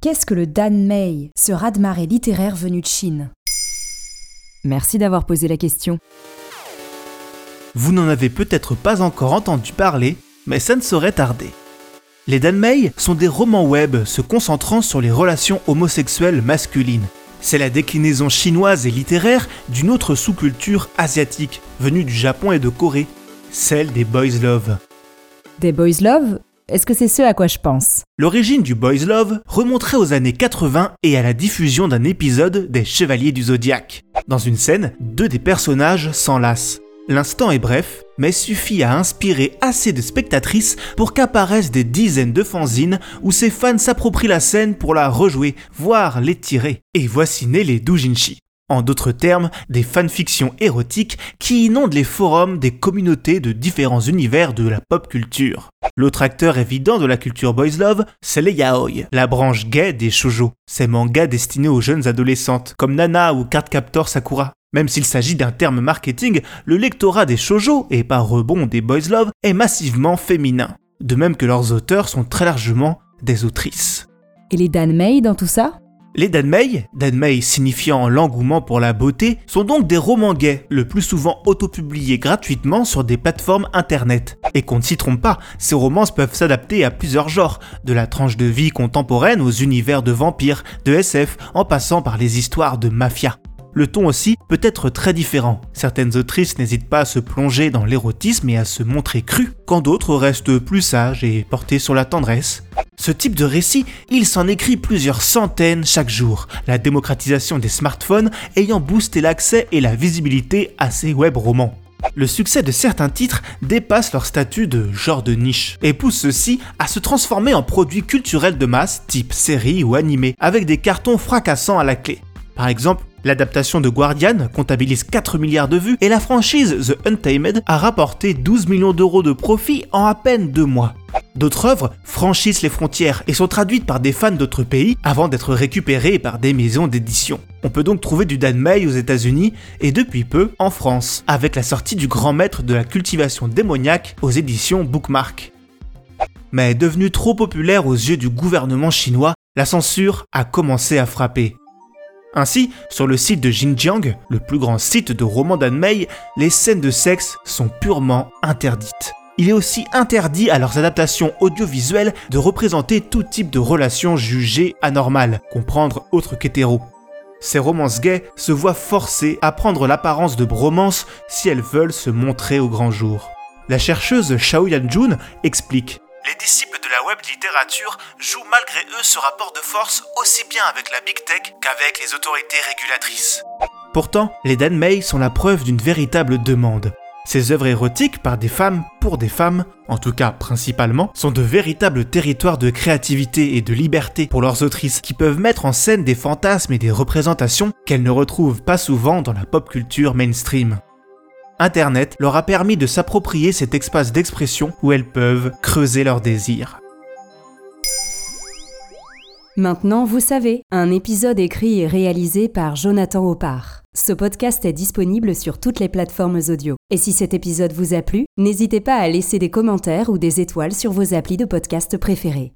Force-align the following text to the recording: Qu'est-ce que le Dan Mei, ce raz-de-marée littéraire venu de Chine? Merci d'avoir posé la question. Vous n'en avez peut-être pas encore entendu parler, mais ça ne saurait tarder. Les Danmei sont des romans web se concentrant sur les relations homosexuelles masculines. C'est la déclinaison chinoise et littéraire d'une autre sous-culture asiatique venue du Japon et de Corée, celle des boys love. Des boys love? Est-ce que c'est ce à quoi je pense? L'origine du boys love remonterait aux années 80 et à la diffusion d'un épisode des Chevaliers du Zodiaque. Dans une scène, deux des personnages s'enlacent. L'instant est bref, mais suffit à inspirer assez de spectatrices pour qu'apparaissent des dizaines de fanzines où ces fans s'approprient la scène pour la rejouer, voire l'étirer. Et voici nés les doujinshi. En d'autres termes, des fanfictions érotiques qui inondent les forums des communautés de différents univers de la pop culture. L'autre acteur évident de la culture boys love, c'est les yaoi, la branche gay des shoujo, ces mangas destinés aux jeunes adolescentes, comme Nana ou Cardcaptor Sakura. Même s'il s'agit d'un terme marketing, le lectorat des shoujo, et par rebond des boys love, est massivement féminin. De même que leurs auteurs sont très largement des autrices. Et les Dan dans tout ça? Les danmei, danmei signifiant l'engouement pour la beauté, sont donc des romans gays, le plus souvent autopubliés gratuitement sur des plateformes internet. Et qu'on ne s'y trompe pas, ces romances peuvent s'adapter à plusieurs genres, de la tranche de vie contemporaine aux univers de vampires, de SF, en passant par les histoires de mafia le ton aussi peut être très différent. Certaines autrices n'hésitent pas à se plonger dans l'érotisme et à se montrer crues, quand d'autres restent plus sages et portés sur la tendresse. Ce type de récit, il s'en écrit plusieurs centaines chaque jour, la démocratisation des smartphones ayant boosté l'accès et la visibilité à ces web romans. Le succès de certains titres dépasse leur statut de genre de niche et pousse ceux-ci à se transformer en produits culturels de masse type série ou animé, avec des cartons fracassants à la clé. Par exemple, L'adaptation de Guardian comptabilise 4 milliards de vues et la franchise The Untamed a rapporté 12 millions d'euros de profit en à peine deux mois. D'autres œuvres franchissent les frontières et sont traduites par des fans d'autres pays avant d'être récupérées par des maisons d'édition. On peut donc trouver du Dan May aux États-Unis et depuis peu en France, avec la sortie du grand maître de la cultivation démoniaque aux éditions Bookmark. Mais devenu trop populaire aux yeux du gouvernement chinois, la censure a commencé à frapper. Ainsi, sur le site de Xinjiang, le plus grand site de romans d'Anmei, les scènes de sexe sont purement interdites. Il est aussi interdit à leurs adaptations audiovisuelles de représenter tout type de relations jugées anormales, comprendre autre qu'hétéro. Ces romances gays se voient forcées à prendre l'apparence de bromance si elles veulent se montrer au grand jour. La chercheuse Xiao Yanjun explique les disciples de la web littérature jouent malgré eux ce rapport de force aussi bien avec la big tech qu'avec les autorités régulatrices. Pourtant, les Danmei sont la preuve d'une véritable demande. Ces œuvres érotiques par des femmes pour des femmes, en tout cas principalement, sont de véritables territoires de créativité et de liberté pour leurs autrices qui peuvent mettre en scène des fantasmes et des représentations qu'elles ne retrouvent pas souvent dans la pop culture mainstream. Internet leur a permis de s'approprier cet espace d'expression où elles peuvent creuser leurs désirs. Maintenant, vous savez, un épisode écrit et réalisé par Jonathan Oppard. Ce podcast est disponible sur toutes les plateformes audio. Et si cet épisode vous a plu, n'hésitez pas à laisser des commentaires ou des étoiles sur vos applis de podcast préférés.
Qu'est-ce 0.00 0.26
que 0.26 0.34
le 0.34 0.46
Dan 0.46 0.86
Mei, 0.86 1.30
ce 1.36 1.52
raz-de-marée 1.52 2.06
littéraire 2.06 2.54
venu 2.54 2.80
de 2.80 2.86
Chine? 2.86 3.30
Merci 4.62 4.98
d'avoir 4.98 5.26
posé 5.26 5.48
la 5.48 5.56
question. 5.56 5.98
Vous 7.74 7.92
n'en 7.92 8.08
avez 8.08 8.30
peut-être 8.30 8.74
pas 8.74 9.02
encore 9.02 9.32
entendu 9.32 9.72
parler, 9.72 10.16
mais 10.46 10.60
ça 10.60 10.76
ne 10.76 10.80
saurait 10.80 11.12
tarder. 11.12 11.50
Les 12.26 12.40
Danmei 12.40 12.92
sont 12.96 13.14
des 13.14 13.28
romans 13.28 13.66
web 13.66 14.04
se 14.04 14.20
concentrant 14.20 14.82
sur 14.82 15.00
les 15.00 15.10
relations 15.10 15.60
homosexuelles 15.66 16.42
masculines. 16.42 17.06
C'est 17.40 17.58
la 17.58 17.70
déclinaison 17.70 18.28
chinoise 18.28 18.86
et 18.86 18.90
littéraire 18.90 19.48
d'une 19.68 19.90
autre 19.90 20.14
sous-culture 20.14 20.88
asiatique 20.98 21.60
venue 21.78 22.04
du 22.04 22.14
Japon 22.14 22.52
et 22.52 22.58
de 22.58 22.68
Corée, 22.68 23.06
celle 23.50 23.92
des 23.92 24.04
boys 24.04 24.40
love. 24.42 24.78
Des 25.60 25.72
boys 25.72 26.00
love? 26.00 26.40
Est-ce 26.68 26.84
que 26.84 26.94
c'est 26.94 27.06
ce 27.06 27.22
à 27.22 27.32
quoi 27.32 27.46
je 27.46 27.58
pense? 27.58 28.02
L'origine 28.18 28.64
du 28.64 28.74
boys 28.74 29.04
love 29.06 29.40
remonterait 29.46 29.98
aux 29.98 30.12
années 30.12 30.32
80 30.32 30.94
et 31.04 31.16
à 31.16 31.22
la 31.22 31.32
diffusion 31.32 31.86
d'un 31.86 32.02
épisode 32.02 32.72
des 32.72 32.84
Chevaliers 32.84 33.30
du 33.30 33.44
Zodiaque. 33.44 34.02
Dans 34.26 34.38
une 34.38 34.56
scène, 34.56 34.92
deux 34.98 35.28
des 35.28 35.38
personnages 35.38 36.10
s'enlacent. 36.10 36.80
L'instant 37.06 37.52
est 37.52 37.60
bref, 37.60 38.02
mais 38.18 38.32
suffit 38.32 38.82
à 38.82 38.98
inspirer 38.98 39.56
assez 39.60 39.92
de 39.92 40.02
spectatrices 40.02 40.74
pour 40.96 41.14
qu'apparaissent 41.14 41.70
des 41.70 41.84
dizaines 41.84 42.32
de 42.32 42.42
fanzines 42.42 42.98
où 43.22 43.30
ces 43.30 43.50
fans 43.50 43.78
s'approprient 43.78 44.26
la 44.26 44.40
scène 44.40 44.74
pour 44.74 44.92
la 44.92 45.08
rejouer, 45.08 45.54
voire 45.72 46.20
l'étirer. 46.20 46.80
Et 46.94 47.06
voici 47.06 47.46
nés 47.46 47.62
les 47.62 47.78
doujinshi. 47.78 48.40
En 48.68 48.82
d'autres 48.82 49.12
termes, 49.12 49.50
des 49.68 49.84
fanfictions 49.84 50.52
érotiques 50.58 51.18
qui 51.38 51.66
inondent 51.66 51.94
les 51.94 52.02
forums 52.02 52.58
des 52.58 52.72
communautés 52.72 53.38
de 53.38 53.52
différents 53.52 54.00
univers 54.00 54.54
de 54.54 54.68
la 54.68 54.80
pop 54.80 55.06
culture. 55.06 55.70
L'autre 55.96 56.22
acteur 56.22 56.58
évident 56.58 56.98
de 56.98 57.06
la 57.06 57.16
culture 57.16 57.54
boys 57.54 57.78
love, 57.78 58.04
c'est 58.22 58.42
les 58.42 58.52
yaoi, 58.52 59.06
la 59.12 59.28
branche 59.28 59.66
gay 59.66 59.92
des 59.92 60.10
shoujo, 60.10 60.52
ces 60.66 60.88
mangas 60.88 61.28
destinés 61.28 61.68
aux 61.68 61.80
jeunes 61.80 62.08
adolescentes, 62.08 62.74
comme 62.76 62.96
Nana 62.96 63.34
ou 63.34 63.44
Cardcaptor 63.44 64.08
Sakura. 64.08 64.52
Même 64.72 64.88
s'il 64.88 65.04
s'agit 65.04 65.36
d'un 65.36 65.52
terme 65.52 65.80
marketing, 65.80 66.40
le 66.64 66.76
lectorat 66.76 67.24
des 67.24 67.36
shoujo, 67.36 67.86
et 67.90 68.02
par 68.02 68.28
rebond 68.28 68.66
des 68.66 68.80
boys 68.80 69.08
love, 69.08 69.30
est 69.44 69.52
massivement 69.52 70.16
féminin. 70.16 70.74
De 71.00 71.14
même 71.14 71.36
que 71.36 71.46
leurs 71.46 71.70
auteurs 71.70 72.08
sont 72.08 72.24
très 72.24 72.44
largement 72.44 72.98
des 73.22 73.44
autrices. 73.44 74.08
Et 74.50 74.56
les 74.56 74.68
Dan 74.68 74.98
dans 75.22 75.36
tout 75.36 75.46
ça? 75.46 75.78
Les 76.18 76.30
danmei, 76.30 76.86
danmei 76.94 77.42
signifiant 77.42 78.08
l'engouement 78.08 78.62
pour 78.62 78.80
la 78.80 78.94
beauté, 78.94 79.38
sont 79.46 79.64
donc 79.64 79.86
des 79.86 79.98
romans 79.98 80.32
gays, 80.32 80.64
le 80.70 80.88
plus 80.88 81.02
souvent 81.02 81.42
autopubliés 81.44 82.18
gratuitement 82.18 82.86
sur 82.86 83.04
des 83.04 83.18
plateformes 83.18 83.68
internet. 83.74 84.38
Et 84.54 84.62
qu'on 84.62 84.78
ne 84.78 84.82
s'y 84.82 84.96
trompe 84.96 85.20
pas, 85.20 85.38
ces 85.58 85.74
romances 85.74 86.14
peuvent 86.14 86.34
s'adapter 86.34 86.86
à 86.86 86.90
plusieurs 86.90 87.28
genres, 87.28 87.60
de 87.84 87.92
la 87.92 88.06
tranche 88.06 88.38
de 88.38 88.46
vie 88.46 88.70
contemporaine 88.70 89.42
aux 89.42 89.50
univers 89.50 90.02
de 90.02 90.10
vampires, 90.10 90.64
de 90.86 90.94
SF, 90.94 91.36
en 91.52 91.66
passant 91.66 92.00
par 92.00 92.16
les 92.16 92.38
histoires 92.38 92.78
de 92.78 92.88
mafia 92.88 93.36
le 93.76 93.86
ton 93.86 94.06
aussi 94.06 94.36
peut 94.48 94.58
être 94.62 94.88
très 94.88 95.12
différent. 95.12 95.60
Certaines 95.74 96.16
autrices 96.16 96.58
n'hésitent 96.58 96.88
pas 96.88 97.00
à 97.00 97.04
se 97.04 97.18
plonger 97.18 97.68
dans 97.68 97.84
l'érotisme 97.84 98.48
et 98.48 98.56
à 98.56 98.64
se 98.64 98.82
montrer 98.82 99.20
crues, 99.20 99.52
quand 99.66 99.82
d'autres 99.82 100.16
restent 100.16 100.58
plus 100.58 100.80
sages 100.80 101.22
et 101.22 101.44
portés 101.48 101.78
sur 101.78 101.94
la 101.94 102.06
tendresse. 102.06 102.62
Ce 102.96 103.10
type 103.10 103.34
de 103.34 103.44
récit, 103.44 103.84
il 104.08 104.24
s'en 104.26 104.48
écrit 104.48 104.78
plusieurs 104.78 105.20
centaines 105.20 105.84
chaque 105.84 106.08
jour, 106.08 106.48
la 106.66 106.78
démocratisation 106.78 107.58
des 107.58 107.68
smartphones 107.68 108.30
ayant 108.56 108.80
boosté 108.80 109.20
l'accès 109.20 109.68
et 109.72 109.82
la 109.82 109.94
visibilité 109.94 110.74
à 110.78 110.90
ces 110.90 111.12
web 111.12 111.36
romans. 111.36 111.78
Le 112.14 112.26
succès 112.26 112.62
de 112.62 112.72
certains 112.72 113.10
titres 113.10 113.42
dépasse 113.60 114.14
leur 114.14 114.24
statut 114.24 114.68
de 114.68 114.90
genre 114.92 115.22
de 115.22 115.34
niche 115.34 115.76
et 115.82 115.92
pousse 115.92 116.18
ceux-ci 116.18 116.60
à 116.78 116.86
se 116.86 116.98
transformer 116.98 117.52
en 117.52 117.62
produits 117.62 118.04
culturels 118.04 118.56
de 118.56 118.66
masse 118.66 119.02
type 119.06 119.34
série 119.34 119.84
ou 119.84 119.96
animé, 119.96 120.34
avec 120.40 120.64
des 120.64 120.78
cartons 120.78 121.18
fracassants 121.18 121.78
à 121.78 121.84
la 121.84 121.96
clé. 121.96 122.22
Par 122.54 122.68
exemple, 122.68 123.04
L'adaptation 123.26 123.80
de 123.80 123.88
Guardian 123.88 124.46
comptabilise 124.54 125.02
4 125.02 125.36
milliards 125.38 125.66
de 125.66 125.78
vues 125.78 125.96
et 126.00 126.08
la 126.08 126.20
franchise 126.20 126.76
The 126.86 127.08
Untamed 127.08 127.60
a 127.66 127.76
rapporté 127.76 128.34
12 128.34 128.68
millions 128.68 128.92
d'euros 128.92 129.24
de 129.24 129.32
profit 129.32 129.84
en 129.90 130.04
à 130.04 130.14
peine 130.14 130.52
deux 130.52 130.64
mois. 130.64 130.94
D'autres 131.34 131.64
œuvres 131.64 131.92
franchissent 132.04 132.62
les 132.62 132.68
frontières 132.68 133.24
et 133.26 133.34
sont 133.34 133.48
traduites 133.48 133.84
par 133.84 133.98
des 133.98 134.12
fans 134.12 134.30
d'autres 134.30 134.62
pays 134.62 134.96
avant 135.02 135.26
d'être 135.26 135.54
récupérées 135.54 136.20
par 136.20 136.38
des 136.38 136.52
maisons 136.52 136.86
d'édition. 136.86 137.40
On 137.64 137.68
peut 137.68 137.82
donc 137.82 138.00
trouver 138.00 138.26
du 138.26 138.38
Dan 138.38 138.56
May 138.56 138.86
aux 138.86 138.90
États-Unis 138.90 139.54
et 139.80 139.90
depuis 139.90 140.22
peu 140.22 140.52
en 140.60 140.70
France, 140.70 141.24
avec 141.26 141.56
la 141.56 141.64
sortie 141.64 141.96
du 141.96 142.06
grand 142.06 142.32
maître 142.32 142.62
de 142.62 142.74
la 142.74 142.84
cultivation 142.84 143.48
démoniaque 143.48 144.14
aux 144.22 144.30
éditions 144.30 144.84
Bookmark. 144.84 145.50
Mais 146.52 146.76
devenu 146.76 147.10
trop 147.10 147.34
populaire 147.34 147.88
aux 147.88 147.94
yeux 147.94 148.18
du 148.18 148.28
gouvernement 148.28 148.92
chinois, 148.92 149.34
la 149.56 149.64
censure 149.64 150.26
a 150.30 150.44
commencé 150.44 150.98
à 150.98 151.06
frapper. 151.06 151.56
Ainsi, 152.36 152.70
sur 152.90 153.06
le 153.06 153.16
site 153.16 153.40
de 153.40 153.50
Xinjiang, 153.50 154.14
le 154.28 154.38
plus 154.38 154.58
grand 154.58 154.76
site 154.76 155.10
de 155.10 155.24
romans 155.24 155.56
d'Anmei, 155.56 156.06
les 156.36 156.50
scènes 156.50 156.82
de 156.82 156.90
sexe 156.90 157.38
sont 157.46 157.70
purement 157.80 158.30
interdites. 158.42 159.14
Il 159.38 159.48
est 159.48 159.54
aussi 159.54 159.86
interdit 159.94 160.50
à 160.50 160.58
leurs 160.58 160.76
adaptations 160.76 161.32
audiovisuelles 161.40 162.12
de 162.28 162.36
représenter 162.36 163.00
tout 163.00 163.22
type 163.22 163.48
de 163.48 163.58
relations 163.58 164.18
jugées 164.18 164.76
anormales, 164.82 165.40
comprendre 165.50 166.04
autre 166.12 166.36
qu'hétéro. 166.36 166.82
Ces 167.40 167.58
romances 167.58 168.02
gays 168.02 168.24
se 168.36 168.52
voient 168.52 168.74
forcées 168.74 169.38
à 169.40 169.50
prendre 169.50 169.86
l'apparence 169.86 170.36
de 170.36 170.44
bromance 170.44 171.06
si 171.28 171.48
elles 171.48 171.62
veulent 171.62 171.92
se 171.92 172.10
montrer 172.10 172.58
au 172.60 172.68
grand 172.68 172.90
jour. 172.90 173.30
La 173.70 173.78
chercheuse 173.78 174.36
Xiao 174.36 174.68
Yanjun 174.68 175.16
explique 175.42 176.00
les 176.26 176.34
disciples 176.34 176.80
de 176.82 176.88
la 176.88 177.06
web 177.06 177.18
littérature 177.30 177.98
jouent 178.18 178.46
malgré 178.50 178.80
eux 178.98 179.02
ce 179.02 179.18
rapport 179.18 179.52
de 179.54 179.60
force 179.60 180.02
aussi 180.20 180.42
bien 180.50 180.64
avec 180.64 180.90
la 180.90 181.00
big 181.00 181.14
tech 181.24 181.54
qu'avec 181.60 182.00
les 182.00 182.14
autorités 182.14 182.56
régulatrices. 182.68 183.44
Pourtant, 183.92 184.32
les 184.44 184.56
Danmei 184.56 185.02
sont 185.02 185.18
la 185.18 185.30
preuve 185.30 185.62
d'une 185.62 185.78
véritable 185.78 186.42
demande. 186.42 186.92
Ces 187.26 187.52
œuvres 187.52 187.66
érotiques 187.66 188.22
par 188.22 188.38
des 188.38 188.48
femmes 188.48 188.84
pour 189.00 189.18
des 189.18 189.28
femmes, 189.28 189.64
en 189.88 189.98
tout 189.98 190.12
cas 190.12 190.32
principalement, 190.32 191.10
sont 191.14 191.30
de 191.30 191.42
véritables 191.42 192.04
territoires 192.04 192.58
de 192.58 192.70
créativité 192.70 193.56
et 193.56 193.62
de 193.62 193.72
liberté 193.72 194.26
pour 194.26 194.42
leurs 194.42 194.62
autrices 194.62 195.00
qui 195.00 195.14
peuvent 195.14 195.38
mettre 195.38 195.64
en 195.64 195.72
scène 195.72 196.02
des 196.02 196.14
fantasmes 196.16 196.72
et 196.72 196.78
des 196.78 196.90
représentations 196.90 197.72
qu'elles 197.84 198.02
ne 198.02 198.10
retrouvent 198.10 198.62
pas 198.62 198.78
souvent 198.78 199.22
dans 199.22 199.32
la 199.32 199.44
pop 199.44 199.68
culture 199.68 200.14
mainstream. 200.14 200.78
Internet 201.58 202.16
leur 202.20 202.36
a 202.36 202.42
permis 202.42 202.76
de 202.76 202.86
s'approprier 202.86 203.50
cet 203.50 203.74
espace 203.74 204.12
d'expression 204.12 204.72
où 204.82 204.92
elles 204.92 205.08
peuvent 205.08 205.52
creuser 205.62 206.04
leurs 206.04 206.20
désirs. 206.20 206.80
Maintenant, 209.56 210.04
vous 210.04 210.20
savez, 210.20 210.62
un 210.70 210.90
épisode 210.90 211.38
écrit 211.38 211.80
et 211.80 211.86
réalisé 211.86 212.50
par 212.50 212.76
Jonathan 212.76 213.26
Oppard. 213.26 213.84
Ce 213.96 214.12
podcast 214.12 214.66
est 214.66 214.74
disponible 214.74 215.34
sur 215.34 215.58
toutes 215.58 215.80
les 215.80 215.88
plateformes 215.88 216.40
audio. 216.50 216.76
Et 216.90 216.98
si 216.98 217.12
cet 217.12 217.32
épisode 217.32 217.72
vous 217.72 217.94
a 217.94 218.02
plu, 218.02 218.26
n'hésitez 218.36 218.82
pas 218.82 218.96
à 218.96 219.08
laisser 219.08 219.38
des 219.38 219.48
commentaires 219.48 220.10
ou 220.10 220.18
des 220.18 220.42
étoiles 220.42 220.74
sur 220.74 220.92
vos 220.92 221.14
applis 221.14 221.38
de 221.38 221.46
podcast 221.46 221.96
préférés. 221.96 222.52